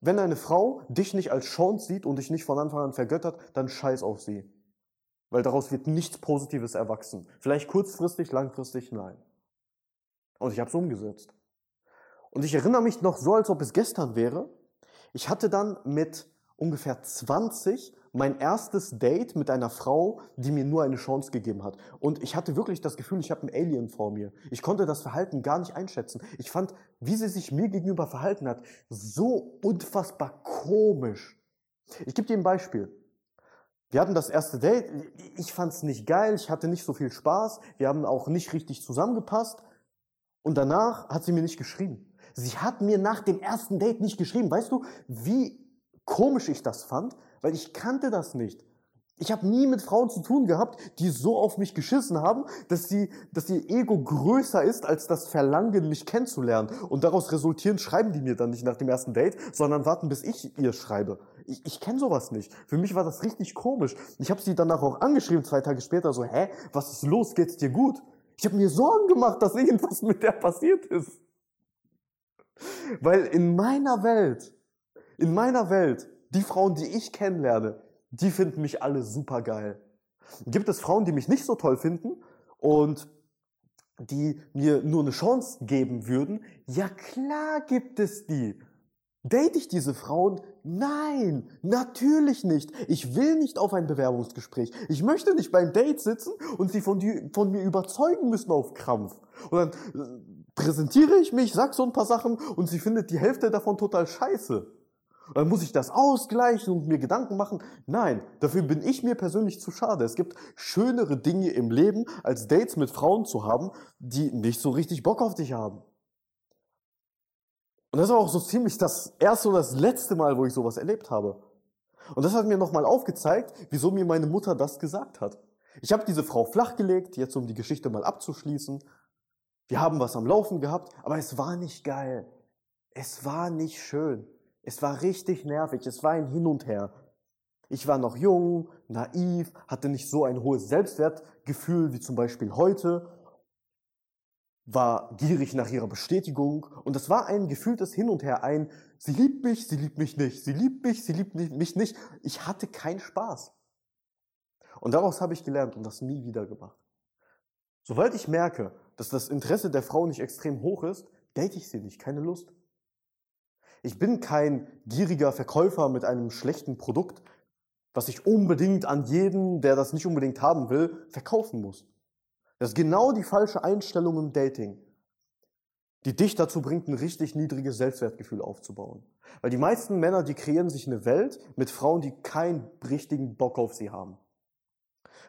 wenn 0.00 0.18
eine 0.18 0.36
Frau 0.36 0.80
dich 0.88 1.12
nicht 1.12 1.30
als 1.30 1.44
Chance 1.44 1.88
sieht 1.88 2.06
und 2.06 2.16
dich 2.16 2.30
nicht 2.30 2.46
von 2.46 2.58
Anfang 2.58 2.80
an 2.80 2.92
vergöttert, 2.94 3.38
dann 3.52 3.68
scheiß 3.68 4.02
auf 4.02 4.22
sie. 4.22 4.50
Weil 5.28 5.42
daraus 5.42 5.70
wird 5.70 5.86
nichts 5.86 6.16
Positives 6.16 6.74
erwachsen. 6.74 7.28
Vielleicht 7.38 7.68
kurzfristig, 7.68 8.32
langfristig, 8.32 8.92
nein. 8.92 9.18
Und 10.38 10.54
ich 10.54 10.58
habe 10.58 10.68
es 10.68 10.74
umgesetzt. 10.74 11.34
Und 12.30 12.46
ich 12.46 12.54
erinnere 12.54 12.80
mich 12.80 13.02
noch 13.02 13.18
so, 13.18 13.34
als 13.34 13.50
ob 13.50 13.60
es 13.60 13.74
gestern 13.74 14.16
wäre. 14.16 14.48
Ich 15.12 15.28
hatte 15.28 15.50
dann 15.50 15.76
mit 15.84 16.26
ungefähr 16.58 17.02
20 17.02 17.94
mein 18.12 18.38
erstes 18.38 18.98
Date 18.98 19.36
mit 19.36 19.50
einer 19.50 19.70
Frau, 19.70 20.20
die 20.36 20.50
mir 20.50 20.64
nur 20.64 20.82
eine 20.82 20.96
Chance 20.96 21.30
gegeben 21.30 21.62
hat. 21.62 21.76
Und 22.00 22.22
ich 22.22 22.36
hatte 22.36 22.56
wirklich 22.56 22.80
das 22.80 22.96
Gefühl, 22.96 23.20
ich 23.20 23.30
habe 23.30 23.42
einen 23.42 23.54
Alien 23.54 23.88
vor 23.88 24.10
mir. 24.10 24.32
Ich 24.50 24.60
konnte 24.60 24.86
das 24.86 25.02
Verhalten 25.02 25.42
gar 25.42 25.58
nicht 25.58 25.76
einschätzen. 25.76 26.20
Ich 26.38 26.50
fand, 26.50 26.74
wie 27.00 27.16
sie 27.16 27.28
sich 27.28 27.52
mir 27.52 27.68
gegenüber 27.68 28.06
verhalten 28.06 28.48
hat, 28.48 28.62
so 28.88 29.58
unfassbar 29.62 30.42
komisch. 30.42 31.38
Ich 32.06 32.14
gebe 32.14 32.26
dir 32.26 32.36
ein 32.36 32.42
Beispiel. 32.42 32.92
Wir 33.90 34.00
hatten 34.00 34.14
das 34.14 34.28
erste 34.28 34.58
Date. 34.58 34.90
Ich 35.36 35.52
fand 35.52 35.72
es 35.72 35.82
nicht 35.82 36.06
geil. 36.06 36.34
Ich 36.34 36.50
hatte 36.50 36.68
nicht 36.68 36.84
so 36.84 36.92
viel 36.92 37.10
Spaß. 37.10 37.60
Wir 37.78 37.88
haben 37.88 38.04
auch 38.04 38.28
nicht 38.28 38.52
richtig 38.52 38.82
zusammengepasst. 38.82 39.62
Und 40.42 40.58
danach 40.58 41.08
hat 41.08 41.24
sie 41.24 41.32
mir 41.32 41.42
nicht 41.42 41.56
geschrieben. 41.56 42.14
Sie 42.34 42.58
hat 42.58 42.82
mir 42.82 42.98
nach 42.98 43.20
dem 43.20 43.40
ersten 43.40 43.78
Date 43.78 44.00
nicht 44.00 44.18
geschrieben. 44.18 44.50
Weißt 44.50 44.70
du, 44.70 44.84
wie 45.06 45.67
komisch 46.08 46.48
ich 46.48 46.62
das 46.62 46.82
fand, 46.82 47.16
weil 47.42 47.54
ich 47.54 47.72
kannte 47.72 48.10
das 48.10 48.34
nicht. 48.34 48.64
Ich 49.20 49.32
habe 49.32 49.46
nie 49.46 49.66
mit 49.66 49.82
Frauen 49.82 50.10
zu 50.10 50.20
tun 50.20 50.46
gehabt, 50.46 50.80
die 51.00 51.10
so 51.10 51.36
auf 51.36 51.58
mich 51.58 51.74
geschissen 51.74 52.18
haben, 52.18 52.44
dass, 52.68 52.88
sie, 52.88 53.10
dass 53.32 53.50
ihr 53.50 53.68
Ego 53.68 53.98
größer 53.98 54.62
ist 54.62 54.86
als 54.86 55.08
das 55.08 55.26
Verlangen, 55.26 55.88
mich 55.88 56.06
kennenzulernen. 56.06 56.70
Und 56.88 57.02
daraus 57.02 57.32
resultieren, 57.32 57.78
schreiben 57.78 58.12
die 58.12 58.20
mir 58.20 58.36
dann 58.36 58.50
nicht 58.50 58.64
nach 58.64 58.76
dem 58.76 58.88
ersten 58.88 59.12
Date, 59.14 59.36
sondern 59.52 59.84
warten, 59.84 60.08
bis 60.08 60.22
ich 60.22 60.56
ihr 60.56 60.72
schreibe. 60.72 61.18
Ich, 61.46 61.66
ich 61.66 61.80
kenne 61.80 61.98
sowas 61.98 62.30
nicht. 62.30 62.54
Für 62.68 62.78
mich 62.78 62.94
war 62.94 63.02
das 63.02 63.24
richtig 63.24 63.54
komisch. 63.54 63.96
Ich 64.18 64.30
habe 64.30 64.40
sie 64.40 64.54
danach 64.54 64.82
auch 64.82 65.00
angeschrieben, 65.00 65.44
zwei 65.44 65.62
Tage 65.62 65.80
später, 65.80 66.12
so, 66.12 66.22
hä, 66.22 66.48
was 66.72 66.92
ist 66.92 67.02
los, 67.02 67.34
geht's 67.34 67.56
dir 67.56 67.70
gut? 67.70 68.00
Ich 68.38 68.44
habe 68.44 68.54
mir 68.54 68.70
Sorgen 68.70 69.08
gemacht, 69.08 69.42
dass 69.42 69.56
irgendwas 69.56 70.00
mit 70.02 70.22
der 70.22 70.32
passiert 70.32 70.86
ist. 70.86 71.20
Weil 73.00 73.26
in 73.26 73.56
meiner 73.56 74.04
Welt 74.04 74.52
in 75.18 75.34
meiner 75.34 75.68
Welt, 75.68 76.08
die 76.30 76.42
Frauen, 76.42 76.74
die 76.74 76.86
ich 76.86 77.12
kennenlerne, 77.12 77.82
die 78.10 78.30
finden 78.30 78.62
mich 78.62 78.82
alle 78.82 79.02
super 79.02 79.42
geil. 79.42 79.80
Gibt 80.46 80.68
es 80.68 80.80
Frauen, 80.80 81.04
die 81.04 81.12
mich 81.12 81.28
nicht 81.28 81.44
so 81.44 81.54
toll 81.54 81.76
finden 81.76 82.22
und 82.58 83.08
die 83.98 84.40
mir 84.52 84.82
nur 84.82 85.02
eine 85.02 85.10
Chance 85.10 85.58
geben 85.62 86.06
würden? 86.06 86.44
Ja 86.66 86.88
klar 86.88 87.60
gibt 87.66 87.98
es 87.98 88.26
die. 88.26 88.58
Date 89.24 89.56
ich 89.56 89.68
diese 89.68 89.94
Frauen? 89.94 90.40
Nein, 90.62 91.50
natürlich 91.62 92.44
nicht. 92.44 92.72
Ich 92.86 93.16
will 93.16 93.36
nicht 93.36 93.58
auf 93.58 93.74
ein 93.74 93.86
Bewerbungsgespräch. 93.86 94.70
Ich 94.88 95.02
möchte 95.02 95.34
nicht 95.34 95.50
beim 95.50 95.72
Date 95.72 96.00
sitzen 96.00 96.32
und 96.56 96.70
sie 96.70 96.80
von, 96.80 97.00
die, 97.00 97.28
von 97.34 97.50
mir 97.50 97.62
überzeugen 97.62 98.30
müssen 98.30 98.52
auf 98.52 98.74
Krampf. 98.74 99.18
Und 99.50 99.58
dann 99.58 99.70
äh, 99.70 100.52
präsentiere 100.54 101.16
ich 101.16 101.32
mich, 101.32 101.52
sag 101.52 101.74
so 101.74 101.82
ein 101.82 101.92
paar 101.92 102.06
Sachen 102.06 102.38
und 102.56 102.68
sie 102.68 102.78
findet 102.78 103.10
die 103.10 103.18
Hälfte 103.18 103.50
davon 103.50 103.76
total 103.76 104.06
scheiße. 104.06 104.77
Und 105.28 105.36
dann 105.36 105.48
muss 105.48 105.62
ich 105.62 105.72
das 105.72 105.90
ausgleichen 105.90 106.72
und 106.72 106.86
mir 106.86 106.98
Gedanken 106.98 107.36
machen. 107.36 107.62
Nein, 107.86 108.22
dafür 108.40 108.62
bin 108.62 108.82
ich 108.82 109.02
mir 109.02 109.14
persönlich 109.14 109.60
zu 109.60 109.70
schade. 109.70 110.04
Es 110.04 110.14
gibt 110.14 110.34
schönere 110.56 111.16
Dinge 111.18 111.50
im 111.50 111.70
Leben, 111.70 112.06
als 112.22 112.48
Dates 112.48 112.76
mit 112.76 112.90
Frauen 112.90 113.26
zu 113.26 113.44
haben, 113.44 113.70
die 113.98 114.32
nicht 114.32 114.60
so 114.60 114.70
richtig 114.70 115.02
Bock 115.02 115.20
auf 115.20 115.34
dich 115.34 115.52
haben. 115.52 115.82
Und 117.90 118.00
das 118.00 118.08
war 118.08 118.18
auch 118.18 118.28
so 118.28 118.40
ziemlich 118.40 118.78
das 118.78 119.14
erste 119.18 119.48
oder 119.48 119.58
das 119.58 119.74
letzte 119.74 120.16
Mal, 120.16 120.36
wo 120.36 120.44
ich 120.46 120.52
sowas 120.52 120.76
erlebt 120.76 121.10
habe. 121.10 121.42
Und 122.14 122.24
das 122.24 122.34
hat 122.34 122.46
mir 122.46 122.56
nochmal 122.56 122.84
aufgezeigt, 122.84 123.52
wieso 123.70 123.90
mir 123.90 124.04
meine 124.04 124.26
Mutter 124.26 124.54
das 124.54 124.78
gesagt 124.78 125.20
hat. 125.20 125.38
Ich 125.82 125.92
habe 125.92 126.04
diese 126.06 126.24
Frau 126.24 126.44
flachgelegt, 126.44 127.16
jetzt 127.16 127.36
um 127.36 127.46
die 127.46 127.54
Geschichte 127.54 127.90
mal 127.90 128.04
abzuschließen. 128.04 128.82
Wir 129.68 129.80
haben 129.80 130.00
was 130.00 130.16
am 130.16 130.26
Laufen 130.26 130.60
gehabt, 130.60 130.92
aber 131.02 131.18
es 131.18 131.36
war 131.36 131.56
nicht 131.56 131.84
geil. 131.84 132.26
Es 132.90 133.24
war 133.24 133.50
nicht 133.50 133.80
schön. 133.80 134.26
Es 134.68 134.82
war 134.82 135.00
richtig 135.00 135.46
nervig. 135.46 135.86
Es 135.86 136.02
war 136.02 136.10
ein 136.10 136.26
Hin 136.26 136.46
und 136.46 136.66
Her. 136.66 136.92
Ich 137.70 137.86
war 137.86 137.96
noch 137.96 138.18
jung, 138.18 138.68
naiv, 138.86 139.50
hatte 139.66 139.88
nicht 139.88 140.10
so 140.10 140.26
ein 140.26 140.42
hohes 140.42 140.68
Selbstwertgefühl 140.68 141.94
wie 141.94 142.00
zum 142.00 142.16
Beispiel 142.16 142.52
heute 142.52 143.08
war 144.66 145.16
gierig 145.16 145.54
nach 145.54 145.70
ihrer 145.70 145.86
Bestätigung 145.86 146.66
und 146.84 146.94
es 146.96 147.08
war 147.08 147.24
ein 147.24 147.48
gefühltes 147.48 147.94
Hin 147.94 148.10
und 148.10 148.22
Her, 148.22 148.44
ein 148.44 148.70
sie 148.98 149.12
liebt 149.12 149.42
mich, 149.42 149.66
sie 149.66 149.76
liebt 149.76 149.96
mich 149.96 150.18
nicht, 150.18 150.44
sie 150.44 150.52
liebt 150.52 150.84
mich, 150.84 151.02
sie 151.02 151.14
liebt 151.14 151.34
mich 151.34 151.74
nicht. 151.74 151.96
Ich 152.20 152.46
hatte 152.46 152.66
keinen 152.66 153.00
Spaß. 153.00 153.54
Und 154.82 154.92
daraus 154.92 155.22
habe 155.22 155.32
ich 155.32 155.44
gelernt 155.44 155.76
und 155.76 155.82
das 155.82 156.02
nie 156.02 156.26
wieder 156.26 156.44
gemacht. 156.44 156.76
Sobald 157.84 158.14
ich 158.14 158.28
merke, 158.28 158.78
dass 158.96 159.08
das 159.08 159.30
Interesse 159.30 159.70
der 159.70 159.82
Frau 159.82 160.04
nicht 160.04 160.20
extrem 160.20 160.60
hoch 160.60 160.84
ist, 160.84 161.06
date 161.34 161.56
ich 161.56 161.70
sie 161.70 161.80
nicht, 161.80 161.98
keine 161.98 162.20
Lust. 162.20 162.52
Ich 163.82 163.98
bin 163.98 164.20
kein 164.20 164.66
gieriger 164.86 165.32
Verkäufer 165.32 165.88
mit 165.88 166.04
einem 166.04 166.30
schlechten 166.30 166.78
Produkt, 166.78 167.22
was 167.94 168.08
ich 168.08 168.26
unbedingt 168.26 168.84
an 168.84 169.04
jeden, 169.04 169.60
der 169.60 169.76
das 169.76 169.92
nicht 169.92 170.06
unbedingt 170.06 170.42
haben 170.42 170.70
will, 170.70 171.06
verkaufen 171.08 171.60
muss. 171.60 171.86
Das 172.58 172.70
ist 172.70 172.74
genau 172.74 173.12
die 173.12 173.22
falsche 173.22 173.62
Einstellung 173.62 174.18
im 174.18 174.32
Dating, 174.32 174.78
die 176.04 176.14
dich 176.14 176.34
dazu 176.34 176.60
bringt, 176.60 176.88
ein 176.88 176.94
richtig 176.94 177.34
niedriges 177.34 177.76
Selbstwertgefühl 177.76 178.42
aufzubauen. 178.42 179.04
Weil 179.40 179.50
die 179.50 179.56
meisten 179.56 179.98
Männer, 179.98 180.22
die 180.22 180.34
kreieren 180.34 180.70
sich 180.70 180.86
eine 180.86 181.04
Welt 181.04 181.38
mit 181.56 181.70
Frauen, 181.70 182.00
die 182.00 182.12
keinen 182.22 182.68
richtigen 182.88 183.36
Bock 183.36 183.58
auf 183.58 183.74
sie 183.74 183.90
haben. 183.90 184.18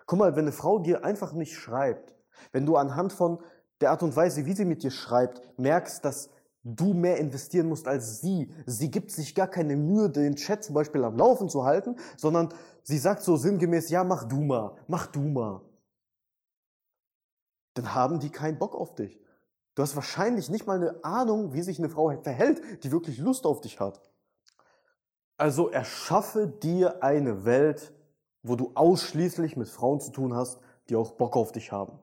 Guck 0.05 0.19
mal, 0.19 0.35
wenn 0.35 0.45
eine 0.45 0.51
Frau 0.51 0.79
dir 0.79 1.03
einfach 1.03 1.33
nicht 1.33 1.55
schreibt, 1.55 2.15
wenn 2.51 2.65
du 2.65 2.77
anhand 2.77 3.13
von 3.13 3.39
der 3.81 3.91
Art 3.91 4.03
und 4.03 4.15
Weise, 4.15 4.45
wie 4.45 4.53
sie 4.53 4.65
mit 4.65 4.83
dir 4.83 4.91
schreibt, 4.91 5.41
merkst, 5.57 6.03
dass 6.03 6.29
du 6.63 6.93
mehr 6.93 7.17
investieren 7.17 7.69
musst 7.69 7.87
als 7.87 8.21
sie. 8.21 8.51
Sie 8.65 8.91
gibt 8.91 9.11
sich 9.11 9.35
gar 9.35 9.47
keine 9.47 9.75
Mühe, 9.75 10.09
den 10.09 10.35
Chat 10.35 10.63
zum 10.63 10.75
Beispiel 10.75 11.03
am 11.03 11.17
Laufen 11.17 11.49
zu 11.49 11.63
halten, 11.65 11.95
sondern 12.17 12.49
sie 12.83 12.97
sagt 12.97 13.23
so 13.23 13.37
sinngemäß, 13.37 13.89
ja, 13.89 14.03
mach 14.03 14.25
du 14.25 14.41
mal, 14.41 14.75
mach 14.87 15.07
du 15.07 15.21
mal 15.21 15.61
dann 17.79 17.95
haben 17.95 18.19
die 18.19 18.29
keinen 18.29 18.59
Bock 18.59 18.75
auf 18.75 18.95
dich. 18.95 19.19
Du 19.75 19.83
hast 19.83 19.95
wahrscheinlich 19.95 20.49
nicht 20.49 20.67
mal 20.67 20.75
eine 20.75 21.03
Ahnung, 21.03 21.53
wie 21.53 21.61
sich 21.61 21.79
eine 21.79 21.89
Frau 21.89 22.09
verhält, 22.21 22.83
die 22.83 22.91
wirklich 22.91 23.17
Lust 23.17 23.45
auf 23.45 23.61
dich 23.61 23.79
hat. 23.79 24.01
Also 25.37 25.69
erschaffe 25.69 26.47
dir 26.47 27.01
eine 27.01 27.45
Welt, 27.45 27.93
wo 28.43 28.57
du 28.57 28.71
ausschließlich 28.75 29.55
mit 29.55 29.69
Frauen 29.69 30.01
zu 30.01 30.11
tun 30.11 30.35
hast, 30.35 30.59
die 30.89 30.97
auch 30.97 31.11
Bock 31.11 31.37
auf 31.37 31.53
dich 31.53 31.71
haben. 31.71 31.99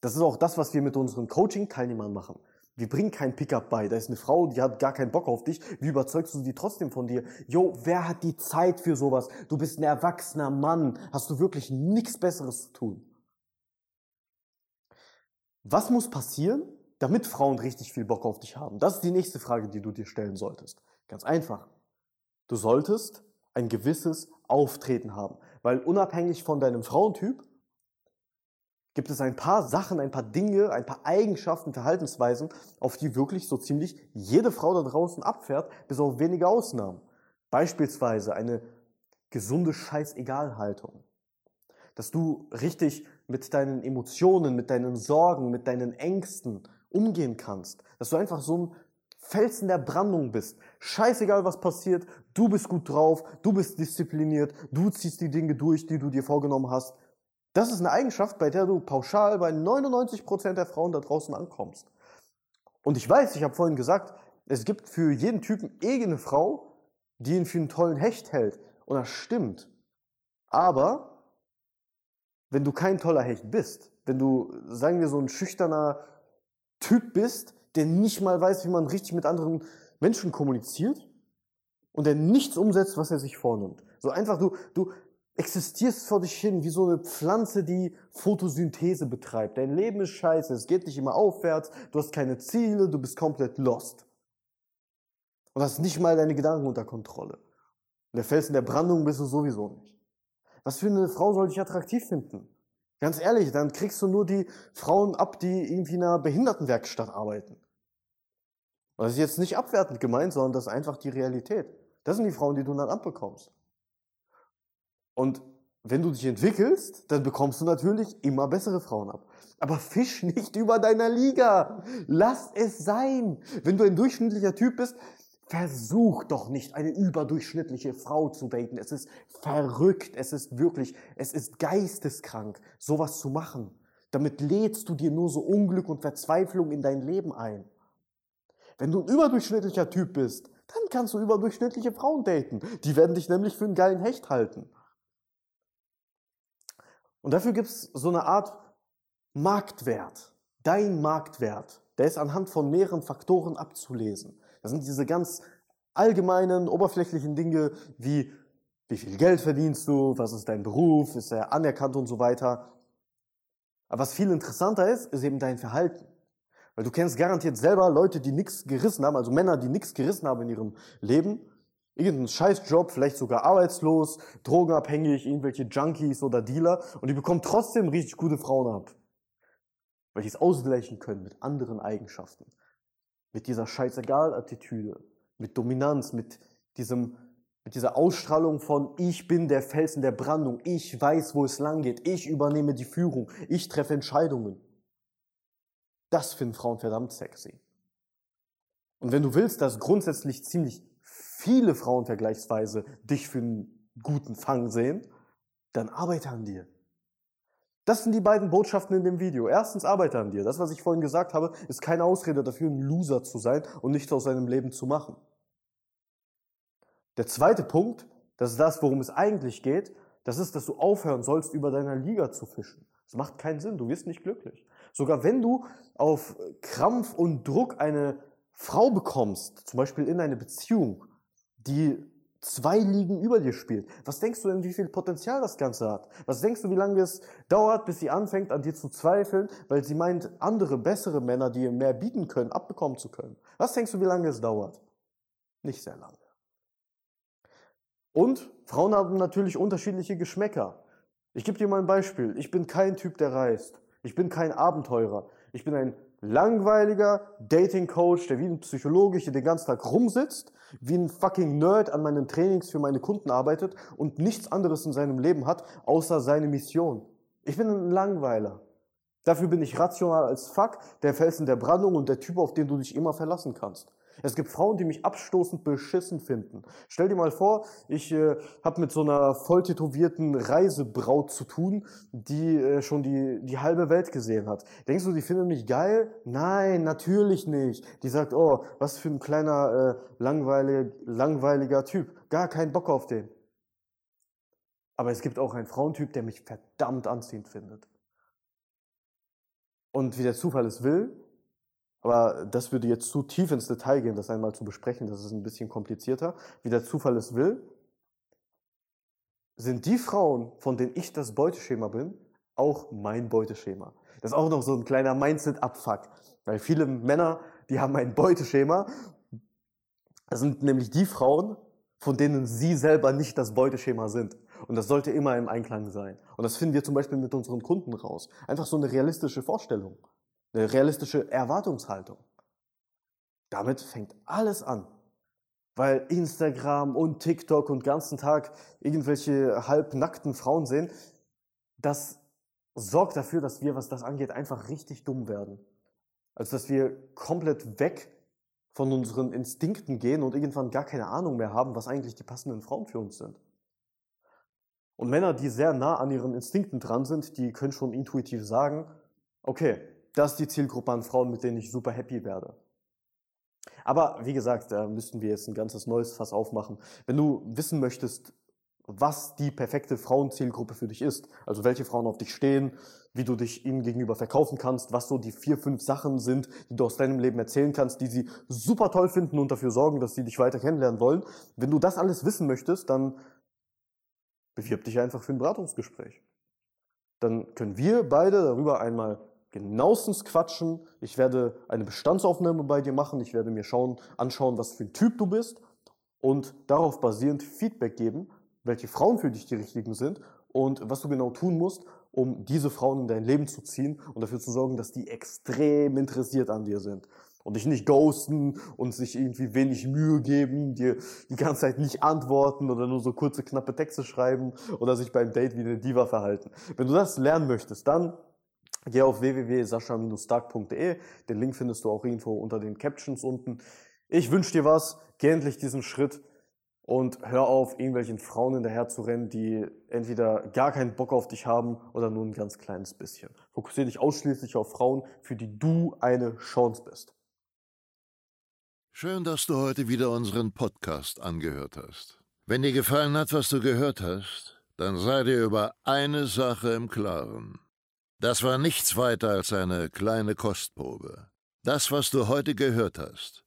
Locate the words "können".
180.98-181.22, 242.28-242.52, 243.08-243.34, 357.52-357.72, 387.54-387.76